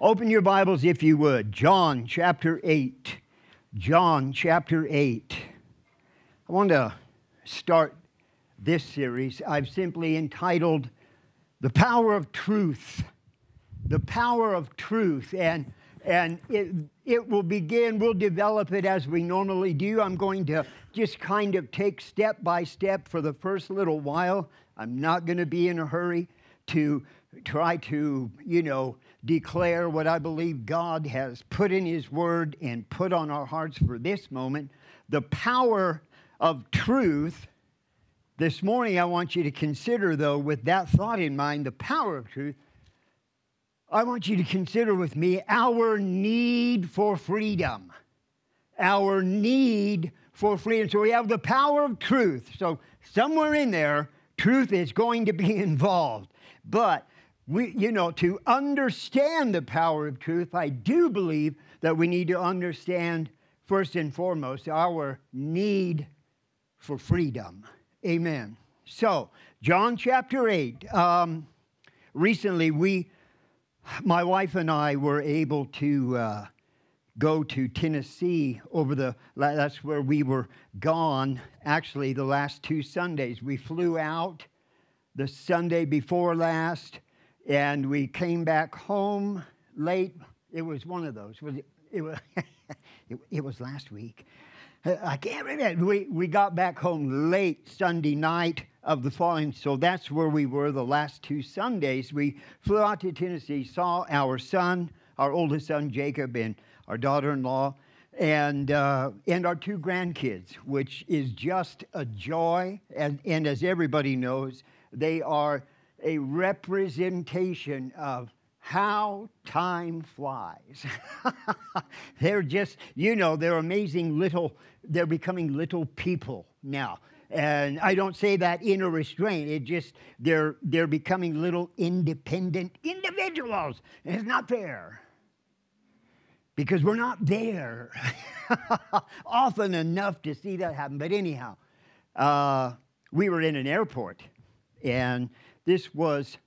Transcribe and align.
Open 0.00 0.30
your 0.30 0.42
Bibles 0.42 0.84
if 0.84 1.02
you 1.02 1.16
would. 1.16 1.50
John 1.50 2.06
chapter 2.06 2.60
8. 2.62 3.18
John 3.74 4.32
chapter 4.32 4.86
8. 4.88 5.36
I 6.48 6.52
want 6.52 6.68
to 6.68 6.94
start 7.44 7.96
this 8.60 8.84
series. 8.84 9.42
I've 9.44 9.68
simply 9.68 10.16
entitled 10.16 10.88
The 11.60 11.70
Power 11.70 12.14
of 12.14 12.30
Truth. 12.30 13.02
The 13.86 13.98
Power 13.98 14.54
of 14.54 14.76
Truth. 14.76 15.34
And, 15.36 15.72
and 16.04 16.38
it, 16.48 16.68
it 17.04 17.28
will 17.28 17.42
begin, 17.42 17.98
we'll 17.98 18.14
develop 18.14 18.72
it 18.72 18.84
as 18.84 19.08
we 19.08 19.24
normally 19.24 19.74
do. 19.74 20.00
I'm 20.00 20.14
going 20.14 20.46
to 20.46 20.64
just 20.92 21.18
kind 21.18 21.56
of 21.56 21.72
take 21.72 22.00
step 22.00 22.36
by 22.44 22.62
step 22.62 23.08
for 23.08 23.20
the 23.20 23.32
first 23.32 23.68
little 23.68 23.98
while. 23.98 24.48
I'm 24.76 25.00
not 25.00 25.26
going 25.26 25.38
to 25.38 25.46
be 25.46 25.66
in 25.66 25.80
a 25.80 25.86
hurry 25.86 26.28
to 26.68 27.04
try 27.44 27.76
to, 27.76 28.30
you 28.46 28.62
know, 28.62 28.96
declare 29.24 29.88
what 29.88 30.06
I 30.06 30.18
believe 30.18 30.66
God 30.66 31.06
has 31.06 31.42
put 31.50 31.72
in 31.72 31.84
His 31.84 32.10
Word 32.10 32.56
and 32.60 32.88
put 32.88 33.12
on 33.12 33.30
our 33.30 33.46
hearts 33.46 33.78
for 33.78 33.98
this 33.98 34.30
moment. 34.30 34.70
The 35.08 35.22
power 35.22 36.02
of 36.40 36.70
truth. 36.70 37.46
This 38.36 38.62
morning, 38.62 39.00
I 39.00 39.04
want 39.04 39.34
you 39.34 39.42
to 39.42 39.50
consider, 39.50 40.14
though, 40.14 40.38
with 40.38 40.64
that 40.64 40.88
thought 40.88 41.18
in 41.18 41.34
mind, 41.34 41.66
the 41.66 41.72
power 41.72 42.16
of 42.16 42.30
truth. 42.30 42.54
I 43.90 44.04
want 44.04 44.28
you 44.28 44.36
to 44.36 44.44
consider 44.44 44.94
with 44.94 45.16
me 45.16 45.42
our 45.48 45.98
need 45.98 46.90
for 46.90 47.16
freedom. 47.16 47.92
Our 48.78 49.22
need 49.22 50.12
for 50.32 50.56
freedom. 50.56 50.88
So 50.88 51.00
we 51.00 51.10
have 51.10 51.26
the 51.26 51.38
power 51.38 51.84
of 51.84 51.98
truth. 51.98 52.50
So 52.58 52.78
somewhere 53.12 53.54
in 53.54 53.72
there, 53.72 54.08
truth 54.36 54.72
is 54.72 54.92
going 54.92 55.26
to 55.26 55.32
be 55.32 55.56
involved. 55.68 56.30
But 56.64 57.07
we, 57.48 57.70
you 57.70 57.90
know, 57.90 58.10
to 58.12 58.38
understand 58.46 59.54
the 59.54 59.62
power 59.62 60.06
of 60.06 60.18
truth, 60.18 60.54
I 60.54 60.68
do 60.68 61.08
believe 61.08 61.54
that 61.80 61.96
we 61.96 62.06
need 62.06 62.28
to 62.28 62.38
understand 62.38 63.30
first 63.64 63.96
and 63.96 64.14
foremost 64.14 64.68
our 64.68 65.18
need 65.32 66.06
for 66.76 66.98
freedom. 66.98 67.64
Amen. 68.06 68.56
So, 68.84 69.30
John 69.62 69.96
chapter 69.96 70.48
8. 70.48 70.92
Um, 70.92 71.46
recently, 72.12 72.70
we, 72.70 73.10
my 74.02 74.22
wife 74.22 74.54
and 74.54 74.70
I, 74.70 74.96
were 74.96 75.22
able 75.22 75.66
to 75.66 76.16
uh, 76.18 76.46
go 77.16 77.42
to 77.44 77.66
Tennessee 77.66 78.60
over 78.72 78.94
the, 78.94 79.16
that's 79.36 79.82
where 79.82 80.02
we 80.02 80.22
were 80.22 80.48
gone 80.80 81.40
actually 81.64 82.12
the 82.12 82.24
last 82.24 82.62
two 82.62 82.82
Sundays. 82.82 83.42
We 83.42 83.56
flew 83.56 83.98
out 83.98 84.44
the 85.14 85.26
Sunday 85.26 85.86
before 85.86 86.36
last 86.36 87.00
and 87.48 87.88
we 87.88 88.06
came 88.06 88.44
back 88.44 88.74
home 88.74 89.42
late. 89.76 90.14
It 90.52 90.62
was 90.62 90.84
one 90.84 91.04
of 91.06 91.14
those. 91.14 91.36
It, 91.42 91.64
it 91.90 92.02
was, 92.02 92.18
it, 93.08 93.18
it 93.30 93.42
was 93.42 93.60
last 93.60 93.90
week. 93.90 94.26
I 95.02 95.16
can't 95.16 95.44
remember. 95.44 95.84
We, 95.84 96.06
we 96.10 96.28
got 96.28 96.54
back 96.54 96.78
home 96.78 97.30
late 97.30 97.68
Sunday 97.68 98.14
night 98.14 98.64
of 98.84 99.02
the 99.02 99.10
following, 99.10 99.52
so 99.52 99.76
that's 99.76 100.10
where 100.10 100.28
we 100.28 100.46
were 100.46 100.70
the 100.70 100.84
last 100.84 101.22
two 101.22 101.42
Sundays. 101.42 102.12
We 102.12 102.36
flew 102.60 102.78
out 102.78 103.00
to 103.00 103.12
Tennessee, 103.12 103.64
saw 103.64 104.04
our 104.08 104.38
son, 104.38 104.90
our 105.18 105.32
oldest 105.32 105.66
son 105.66 105.90
Jacob, 105.90 106.36
and 106.36 106.54
our 106.86 106.96
daughter-in-law, 106.96 107.74
and 108.18 108.70
uh, 108.70 109.10
and 109.26 109.46
our 109.46 109.56
two 109.56 109.78
grandkids, 109.78 110.52
which 110.64 111.04
is 111.08 111.30
just 111.32 111.84
a 111.94 112.04
joy. 112.04 112.80
And, 112.94 113.18
and 113.24 113.46
as 113.46 113.62
everybody 113.62 114.16
knows, 114.16 114.62
they 114.92 115.22
are 115.22 115.64
a 116.02 116.18
representation 116.18 117.92
of 117.96 118.32
how 118.58 119.28
time 119.46 120.02
flies. 120.02 120.84
they're 122.20 122.42
just, 122.42 122.76
you 122.94 123.16
know, 123.16 123.36
they're 123.36 123.56
amazing 123.56 124.18
little, 124.18 124.56
they're 124.84 125.06
becoming 125.06 125.56
little 125.56 125.86
people 125.86 126.46
now. 126.62 126.98
And 127.30 127.78
I 127.80 127.94
don't 127.94 128.16
say 128.16 128.36
that 128.36 128.62
in 128.62 128.82
a 128.82 128.88
restraint. 128.88 129.48
It 129.48 129.64
just, 129.64 129.94
they're, 130.18 130.56
they're 130.62 130.86
becoming 130.86 131.40
little 131.40 131.70
independent 131.76 132.76
individuals. 132.82 133.82
It's 134.04 134.24
not 134.24 134.48
fair 134.48 135.00
because 136.56 136.82
we're 136.82 136.96
not 136.96 137.24
there 137.24 137.90
often 139.26 139.74
enough 139.74 140.20
to 140.22 140.34
see 140.34 140.56
that 140.56 140.74
happen. 140.74 140.98
But 140.98 141.12
anyhow, 141.12 141.56
uh, 142.16 142.72
we 143.12 143.28
were 143.28 143.42
in 143.42 143.56
an 143.56 143.66
airport 143.66 144.22
and 144.82 145.30
this 145.68 145.94
was 145.94 146.38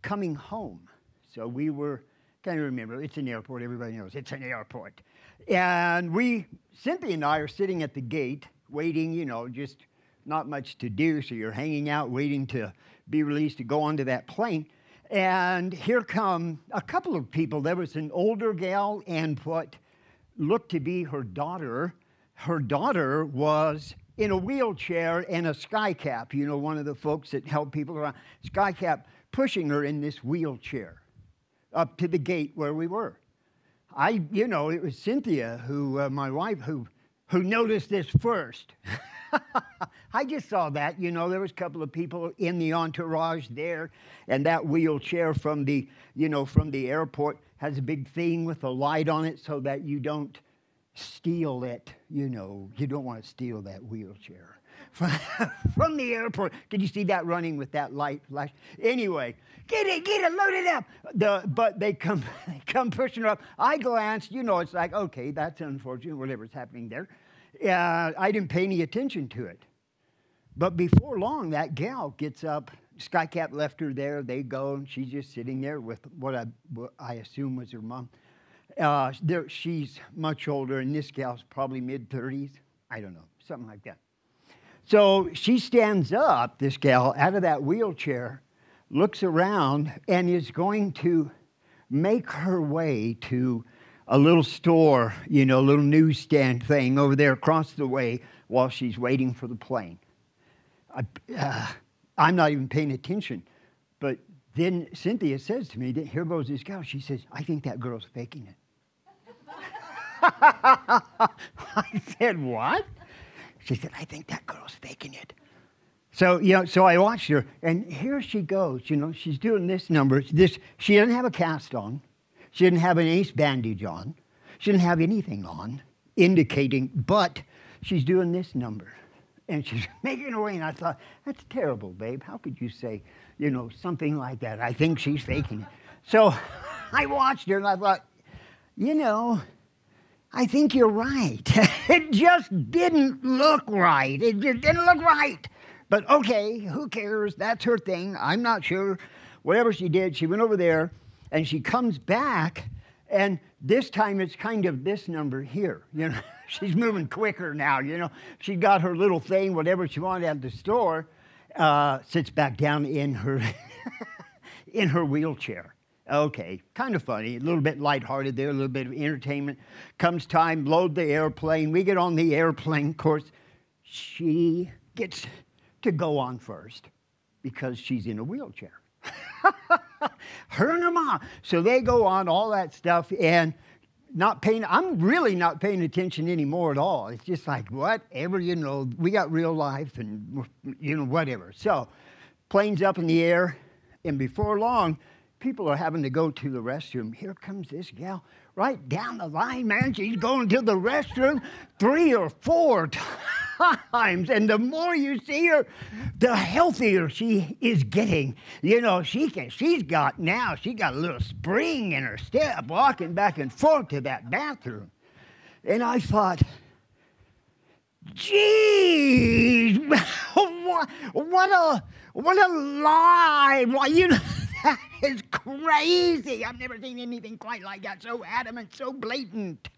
coming 0.00 0.34
home. 0.34 0.88
So 1.34 1.46
we 1.46 1.68
were, 1.68 2.04
can 2.42 2.56
you 2.56 2.62
remember? 2.62 3.02
It's 3.02 3.18
an 3.18 3.28
airport, 3.28 3.62
everybody 3.62 3.92
knows 3.98 4.14
it's 4.14 4.32
an 4.32 4.42
airport. 4.42 5.02
And 5.46 6.10
we, 6.10 6.46
Cynthia 6.72 7.12
and 7.12 7.22
I 7.22 7.36
are 7.36 7.48
sitting 7.48 7.82
at 7.82 7.92
the 7.92 8.00
gate 8.00 8.46
waiting, 8.70 9.12
you 9.12 9.26
know, 9.26 9.46
just 9.46 9.84
not 10.24 10.48
much 10.48 10.78
to 10.78 10.88
do. 10.88 11.20
So 11.20 11.34
you're 11.34 11.52
hanging 11.52 11.90
out 11.90 12.08
waiting 12.08 12.46
to 12.46 12.72
be 13.10 13.22
released 13.22 13.58
to 13.58 13.64
go 13.64 13.82
onto 13.82 14.04
that 14.04 14.26
plane. 14.26 14.66
And 15.10 15.70
here 15.70 16.00
come 16.00 16.58
a 16.70 16.80
couple 16.80 17.14
of 17.14 17.30
people. 17.30 17.60
There 17.60 17.76
was 17.76 17.96
an 17.96 18.10
older 18.10 18.54
gal 18.54 19.02
and 19.06 19.38
what 19.40 19.76
looked 20.38 20.70
to 20.70 20.80
be 20.80 21.02
her 21.02 21.22
daughter. 21.22 21.92
Her 22.32 22.58
daughter 22.58 23.26
was 23.26 23.94
in 24.18 24.30
a 24.30 24.36
wheelchair 24.36 25.24
and 25.28 25.46
a 25.46 25.54
sky 25.54 25.92
cap, 25.92 26.34
you 26.34 26.46
know, 26.46 26.58
one 26.58 26.78
of 26.78 26.84
the 26.84 26.94
folks 26.94 27.30
that 27.30 27.46
help 27.46 27.72
people 27.72 27.96
around, 27.96 28.14
sky 28.44 28.72
cap 28.72 29.06
pushing 29.30 29.68
her 29.70 29.84
in 29.84 30.00
this 30.00 30.22
wheelchair 30.22 31.02
up 31.72 31.96
to 31.98 32.08
the 32.08 32.18
gate 32.18 32.52
where 32.54 32.74
we 32.74 32.86
were. 32.86 33.18
I, 33.94 34.22
you 34.30 34.46
know, 34.48 34.70
it 34.70 34.82
was 34.82 34.96
Cynthia 34.96 35.62
who, 35.66 36.00
uh, 36.00 36.10
my 36.10 36.30
wife, 36.30 36.60
who, 36.60 36.86
who 37.26 37.42
noticed 37.42 37.88
this 37.88 38.06
first. 38.20 38.72
I 40.14 40.24
just 40.24 40.48
saw 40.48 40.68
that, 40.70 41.00
you 41.00 41.10
know, 41.10 41.28
there 41.28 41.40
was 41.40 41.50
a 41.50 41.54
couple 41.54 41.82
of 41.82 41.90
people 41.90 42.32
in 42.38 42.58
the 42.58 42.74
entourage 42.74 43.46
there, 43.50 43.90
and 44.28 44.44
that 44.44 44.64
wheelchair 44.64 45.32
from 45.32 45.64
the, 45.64 45.88
you 46.14 46.28
know, 46.28 46.44
from 46.44 46.70
the 46.70 46.90
airport 46.90 47.38
has 47.56 47.78
a 47.78 47.82
big 47.82 48.08
thing 48.08 48.44
with 48.44 48.64
a 48.64 48.68
light 48.68 49.08
on 49.08 49.24
it 49.24 49.38
so 49.38 49.60
that 49.60 49.82
you 49.84 50.00
don't 50.00 50.38
steal 50.94 51.64
it. 51.64 51.92
You 52.10 52.28
know, 52.28 52.70
you 52.76 52.86
don't 52.86 53.04
want 53.04 53.22
to 53.22 53.28
steal 53.28 53.62
that 53.62 53.82
wheelchair 53.82 54.58
from, 54.92 55.96
the 55.96 56.14
airport. 56.14 56.52
Did 56.70 56.82
you 56.82 56.88
see 56.88 57.04
that 57.04 57.24
running 57.26 57.56
with 57.56 57.72
that 57.72 57.94
light 57.94 58.22
flash? 58.28 58.50
Anyway, 58.80 59.34
get 59.66 59.86
it, 59.86 60.04
get 60.04 60.22
it, 60.22 60.32
load 60.32 60.52
it 60.52 60.66
up. 60.66 60.84
The, 61.14 61.42
but 61.46 61.80
they 61.80 61.92
come, 61.92 62.22
they 62.46 62.60
come 62.66 62.90
pushing 62.90 63.22
her 63.22 63.30
up. 63.30 63.42
I 63.58 63.78
glanced, 63.78 64.32
you 64.32 64.42
know, 64.42 64.58
it's 64.58 64.74
like, 64.74 64.92
okay, 64.92 65.30
that's 65.30 65.60
unfortunate, 65.60 66.16
whatever's 66.16 66.52
happening 66.52 66.88
there. 66.88 67.08
Uh, 67.64 68.12
I 68.18 68.32
didn't 68.32 68.48
pay 68.48 68.64
any 68.64 68.82
attention 68.82 69.28
to 69.30 69.46
it. 69.46 69.62
But 70.56 70.76
before 70.76 71.18
long, 71.18 71.50
that 71.50 71.74
gal 71.74 72.14
gets 72.18 72.44
up. 72.44 72.70
Skycap 72.98 73.52
left 73.52 73.80
her 73.80 73.92
there. 73.92 74.22
They 74.22 74.42
go, 74.42 74.74
and 74.74 74.88
she's 74.88 75.08
just 75.08 75.32
sitting 75.32 75.60
there 75.60 75.80
with 75.80 76.00
what 76.18 76.34
I, 76.34 76.46
what 76.74 76.92
I 76.98 77.14
assume 77.14 77.56
was 77.56 77.72
her 77.72 77.80
mom. 77.80 78.10
Uh, 78.78 79.12
there, 79.22 79.48
she's 79.48 80.00
much 80.14 80.48
older, 80.48 80.80
and 80.80 80.94
this 80.94 81.10
gal's 81.10 81.44
probably 81.50 81.80
mid 81.80 82.08
30s. 82.10 82.50
I 82.90 83.00
don't 83.00 83.14
know, 83.14 83.24
something 83.46 83.68
like 83.68 83.84
that. 83.84 83.98
So 84.84 85.30
she 85.32 85.58
stands 85.58 86.12
up, 86.12 86.58
this 86.58 86.76
gal, 86.76 87.14
out 87.16 87.34
of 87.34 87.42
that 87.42 87.62
wheelchair, 87.62 88.42
looks 88.90 89.22
around, 89.22 89.92
and 90.08 90.28
is 90.28 90.50
going 90.50 90.92
to 90.92 91.30
make 91.90 92.30
her 92.30 92.60
way 92.60 93.16
to 93.22 93.64
a 94.08 94.18
little 94.18 94.42
store, 94.42 95.14
you 95.28 95.46
know, 95.46 95.60
a 95.60 95.62
little 95.62 95.84
newsstand 95.84 96.66
thing 96.66 96.98
over 96.98 97.14
there 97.14 97.32
across 97.32 97.72
the 97.72 97.86
way 97.86 98.20
while 98.48 98.68
she's 98.68 98.98
waiting 98.98 99.32
for 99.32 99.46
the 99.46 99.54
plane. 99.54 99.98
I, 100.94 101.06
uh, 101.36 101.66
I'm 102.18 102.36
not 102.36 102.50
even 102.50 102.68
paying 102.68 102.92
attention. 102.92 103.42
But 104.00 104.18
then 104.54 104.88
Cynthia 104.94 105.38
says 105.38 105.68
to 105.68 105.78
me, 105.78 105.92
Here 105.92 106.24
goes 106.24 106.48
this 106.48 106.62
gal. 106.62 106.82
She 106.82 107.00
says, 107.00 107.20
I 107.32 107.42
think 107.42 107.64
that 107.64 107.80
girl's 107.80 108.06
faking 108.12 108.46
it. 108.48 108.56
I 110.22 112.00
said, 112.18 112.42
What? 112.42 112.86
She 113.64 113.74
said, 113.74 113.90
I 113.98 114.04
think 114.04 114.26
that 114.28 114.46
girl's 114.46 114.76
faking 114.80 115.14
it. 115.14 115.32
So, 116.12 116.38
you 116.38 116.52
know, 116.52 116.64
so 116.64 116.84
I 116.84 116.98
watched 116.98 117.28
her, 117.28 117.46
and 117.62 117.90
here 117.90 118.20
she 118.20 118.42
goes. 118.42 118.82
You 118.90 118.96
know, 118.96 119.12
she's 119.12 119.38
doing 119.38 119.66
this 119.66 119.88
number. 119.88 120.22
This, 120.22 120.58
she 120.78 120.96
doesn't 120.96 121.14
have 121.14 121.24
a 121.24 121.30
cast 121.30 121.74
on. 121.74 122.02
She 122.50 122.64
didn't 122.64 122.80
have 122.80 122.98
an 122.98 123.06
ace 123.06 123.30
bandage 123.30 123.82
on. 123.82 124.14
She 124.58 124.70
didn't 124.70 124.82
have 124.82 125.00
anything 125.00 125.46
on, 125.46 125.82
indicating, 126.16 126.90
but 126.94 127.40
she's 127.82 128.04
doing 128.04 128.30
this 128.30 128.54
number. 128.54 128.92
And 129.48 129.66
she's 129.66 129.86
making 130.02 130.32
her 130.32 130.40
way, 130.42 130.54
and 130.54 130.64
I 130.64 130.72
thought, 130.72 131.00
that's 131.24 131.42
terrible, 131.48 131.90
babe. 131.90 132.22
How 132.22 132.36
could 132.36 132.60
you 132.60 132.68
say, 132.68 133.02
you 133.38 133.50
know, 133.50 133.70
something 133.80 134.18
like 134.18 134.40
that? 134.40 134.60
I 134.60 134.72
think 134.74 134.98
she's 134.98 135.22
faking 135.22 135.62
it. 135.62 135.68
So 136.06 136.34
I 136.92 137.06
watched 137.06 137.48
her, 137.48 137.56
and 137.56 137.66
I 137.66 137.76
thought, 137.76 138.04
you 138.76 138.94
know, 138.94 139.40
I 140.32 140.46
think 140.46 140.74
you're 140.74 140.88
right. 140.88 141.42
it 141.88 142.10
just 142.12 142.70
didn't 142.70 143.24
look 143.24 143.62
right. 143.68 144.20
It 144.22 144.40
just 144.40 144.60
didn't 144.62 144.84
look 144.86 145.00
right. 145.02 145.46
But 145.90 146.08
okay, 146.08 146.58
who 146.58 146.88
cares? 146.88 147.34
That's 147.36 147.64
her 147.64 147.78
thing. 147.78 148.16
I'm 148.18 148.42
not 148.42 148.64
sure. 148.64 148.98
Whatever 149.42 149.72
she 149.72 149.88
did, 149.88 150.16
she 150.16 150.26
went 150.26 150.42
over 150.42 150.56
there 150.56 150.90
and 151.30 151.46
she 151.46 151.60
comes 151.60 151.98
back 151.98 152.68
And 153.10 153.38
this 153.60 153.90
time 153.90 154.20
it's 154.20 154.34
kind 154.36 154.64
of 154.66 154.84
this 154.84 155.08
number 155.08 155.42
here. 155.42 155.82
You 155.94 156.08
know, 156.10 156.20
she's 156.48 156.74
moving 156.74 157.08
quicker 157.08 157.54
now. 157.54 157.80
You 157.80 157.98
know, 157.98 158.10
she 158.40 158.56
got 158.56 158.80
her 158.82 158.96
little 158.96 159.20
thing, 159.20 159.54
whatever 159.54 159.86
she 159.86 160.00
wanted 160.00 160.26
at 160.26 160.40
the 160.42 160.50
store, 160.50 161.06
uh, 161.56 161.98
sits 162.08 162.30
back 162.30 162.56
down 162.56 162.86
in 162.86 163.14
her 163.14 163.42
in 164.72 164.88
her 164.88 165.04
wheelchair. 165.04 165.74
Okay, 166.12 166.60
kind 166.74 166.94
of 166.94 167.02
funny, 167.02 167.36
a 167.36 167.40
little 167.40 167.62
bit 167.62 167.80
lighthearted 167.80 168.36
there, 168.36 168.50
a 168.50 168.52
little 168.52 168.68
bit 168.68 168.86
of 168.86 168.92
entertainment. 168.92 169.58
Comes 169.96 170.26
time, 170.26 170.66
load 170.66 170.94
the 170.94 171.04
airplane. 171.04 171.72
We 171.72 171.84
get 171.84 171.96
on 171.96 172.16
the 172.16 172.34
airplane. 172.36 172.90
Of 172.90 172.98
course, 172.98 173.32
she 173.82 174.70
gets 174.94 175.24
to 175.80 175.90
go 175.90 176.18
on 176.18 176.38
first 176.38 176.88
because 177.40 177.78
she's 177.78 178.06
in 178.06 178.18
a 178.18 178.24
wheelchair. 178.24 178.74
her 180.48 180.70
and 180.70 180.82
her 180.82 180.90
mom. 180.90 181.20
So 181.40 181.62
they 181.62 181.80
go 181.80 182.04
on 182.04 182.28
all 182.28 182.50
that 182.50 182.74
stuff 182.74 183.10
and 183.18 183.54
not 184.14 184.42
paying, 184.42 184.66
I'm 184.66 184.98
really 184.98 185.34
not 185.34 185.62
paying 185.62 185.80
attention 185.80 186.28
anymore 186.28 186.72
at 186.72 186.78
all. 186.78 187.08
It's 187.08 187.24
just 187.24 187.46
like, 187.46 187.70
whatever, 187.70 188.38
you 188.38 188.54
know, 188.54 188.90
we 188.98 189.10
got 189.10 189.32
real 189.32 189.54
life 189.54 189.96
and, 189.96 190.44
you 190.78 190.94
know, 190.94 191.04
whatever. 191.04 191.52
So, 191.56 191.88
plane's 192.50 192.82
up 192.82 192.98
in 192.98 193.06
the 193.06 193.22
air, 193.22 193.56
and 194.04 194.18
before 194.18 194.58
long, 194.58 194.98
people 195.42 195.68
are 195.68 195.76
having 195.76 196.04
to 196.04 196.10
go 196.10 196.30
to 196.30 196.50
the 196.50 196.60
restroom. 196.60 197.12
Here 197.12 197.34
comes 197.34 197.68
this 197.68 197.90
gal 197.90 198.24
right 198.54 198.88
down 198.88 199.18
the 199.18 199.26
line, 199.26 199.66
man. 199.66 199.92
She's 199.92 200.16
going 200.16 200.48
to 200.50 200.62
the 200.62 200.76
restroom 200.76 201.42
three 201.80 202.14
or 202.14 202.30
four 202.30 202.86
times. 203.92 204.30
And 204.30 204.48
the 204.48 204.58
more 204.58 204.94
you 204.94 205.18
see 205.18 205.48
her, 205.48 205.66
the 206.20 206.36
healthier 206.36 207.08
she 207.08 207.56
is 207.60 207.82
getting. 207.82 208.36
You 208.62 208.80
know, 208.80 209.02
she 209.02 209.28
can, 209.30 209.50
she's 209.50 209.82
got 209.82 210.20
now, 210.20 210.54
she 210.54 210.74
got 210.74 210.94
a 210.94 210.98
little 210.98 211.20
spring 211.20 211.90
in 211.90 212.04
her 212.04 212.18
step 212.18 212.68
walking 212.68 213.12
back 213.12 213.38
and 213.38 213.52
forth 213.52 213.88
to 213.88 214.00
that 214.02 214.30
bathroom. 214.30 214.92
And 215.64 215.82
I 215.82 215.98
thought, 215.98 216.40
geez, 218.14 219.78
what, 219.88 220.88
what 221.12 221.50
a, 221.50 221.82
what 222.12 222.38
a 222.38 222.52
lie. 222.52 223.64
Why, 223.66 223.86
you 223.86 224.06
know, 224.06 224.18
that 224.64 224.78
is 225.02 225.22
crazy. 225.30 226.44
I've 226.44 226.58
never 226.58 226.78
seen 226.80 226.98
anything 226.98 227.36
quite 227.38 227.62
like 227.62 227.82
that, 227.82 228.02
so 228.02 228.24
adamant, 228.24 228.74
so 228.74 228.92
blatant. 228.92 229.68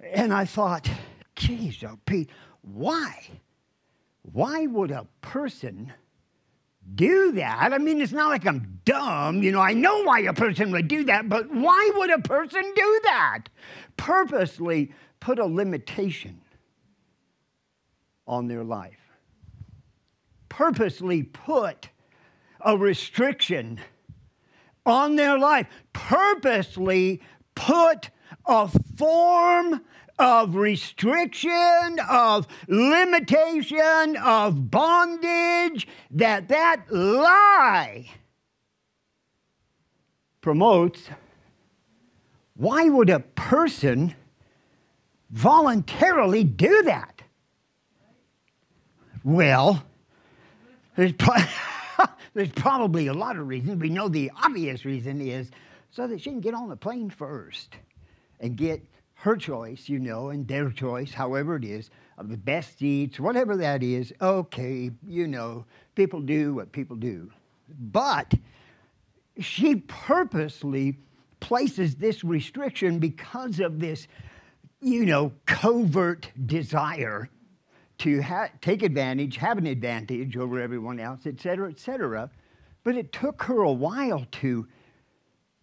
And 0.00 0.32
I 0.32 0.44
thought, 0.44 0.88
geez, 1.36 1.82
oh, 1.84 1.98
Pete, 2.04 2.30
why? 2.60 3.28
Why 4.32 4.66
would 4.66 4.90
a 4.90 5.06
person 5.22 5.92
do 6.94 7.32
that? 7.32 7.72
I 7.72 7.78
mean, 7.78 8.00
it's 8.00 8.12
not 8.12 8.28
like 8.28 8.46
I'm 8.46 8.80
dumb. 8.84 9.42
You 9.42 9.52
know, 9.52 9.60
I 9.60 9.72
know 9.72 10.02
why 10.02 10.20
a 10.20 10.34
person 10.34 10.70
would 10.72 10.88
do 10.88 11.04
that, 11.04 11.28
but 11.28 11.50
why 11.50 11.90
would 11.96 12.10
a 12.10 12.20
person 12.20 12.62
do 12.62 13.00
that? 13.04 13.44
Purposely 13.96 14.92
put 15.20 15.38
a 15.38 15.46
limitation 15.46 16.40
on 18.26 18.48
their 18.48 18.64
life. 18.64 19.00
Purposely 20.48 21.22
put 21.22 21.88
a 22.60 22.76
restriction 22.76 23.80
on 24.84 25.16
their 25.16 25.38
life. 25.38 25.66
Purposely 25.92 27.20
put 27.54 28.10
a 28.46 28.68
form 28.96 29.82
of 30.18 30.56
restriction, 30.56 31.98
of 32.08 32.48
limitation, 32.66 34.16
of 34.16 34.70
bondage, 34.70 35.86
that 36.10 36.48
that 36.48 36.90
lie 36.90 38.06
promotes, 40.40 41.10
why 42.54 42.88
would 42.88 43.10
a 43.10 43.20
person 43.20 44.14
voluntarily 45.30 46.42
do 46.42 46.82
that? 46.84 47.22
Well, 49.22 49.84
there's, 50.96 51.12
pro- 51.12 51.34
there's 52.38 52.50
probably 52.50 53.08
a 53.08 53.12
lot 53.12 53.36
of 53.36 53.48
reasons. 53.48 53.80
We 53.80 53.88
know 53.88 54.06
the 54.06 54.30
obvious 54.44 54.84
reason 54.84 55.20
is 55.20 55.50
so 55.90 56.06
that 56.06 56.20
she 56.20 56.30
can 56.30 56.40
get 56.40 56.54
on 56.54 56.68
the 56.68 56.76
plane 56.76 57.10
first 57.10 57.74
and 58.38 58.54
get 58.54 58.80
her 59.14 59.36
choice, 59.36 59.88
you 59.88 59.98
know, 59.98 60.28
and 60.28 60.46
their 60.46 60.70
choice, 60.70 61.12
however 61.12 61.56
it 61.56 61.64
is, 61.64 61.90
of 62.16 62.28
the 62.28 62.36
best 62.36 62.78
seats, 62.78 63.18
whatever 63.18 63.56
that 63.56 63.82
is, 63.82 64.12
okay, 64.20 64.92
you 65.04 65.26
know, 65.26 65.64
people 65.96 66.20
do 66.20 66.54
what 66.54 66.70
people 66.70 66.94
do. 66.94 67.28
But 67.76 68.32
she 69.40 69.74
purposely 69.88 70.96
places 71.40 71.96
this 71.96 72.22
restriction 72.22 73.00
because 73.00 73.58
of 73.58 73.80
this, 73.80 74.06
you 74.80 75.04
know, 75.04 75.32
covert 75.46 76.30
desire 76.46 77.28
to 77.98 78.22
ha- 78.22 78.50
take 78.60 78.82
advantage, 78.82 79.36
have 79.36 79.58
an 79.58 79.66
advantage 79.66 80.36
over 80.36 80.60
everyone 80.60 81.00
else, 81.00 81.20
et 81.26 81.40
cetera, 81.40 81.70
et 81.70 81.78
cetera. 81.78 82.30
But 82.84 82.96
it 82.96 83.12
took 83.12 83.42
her 83.42 83.62
a 83.62 83.72
while 83.72 84.26
to, 84.32 84.66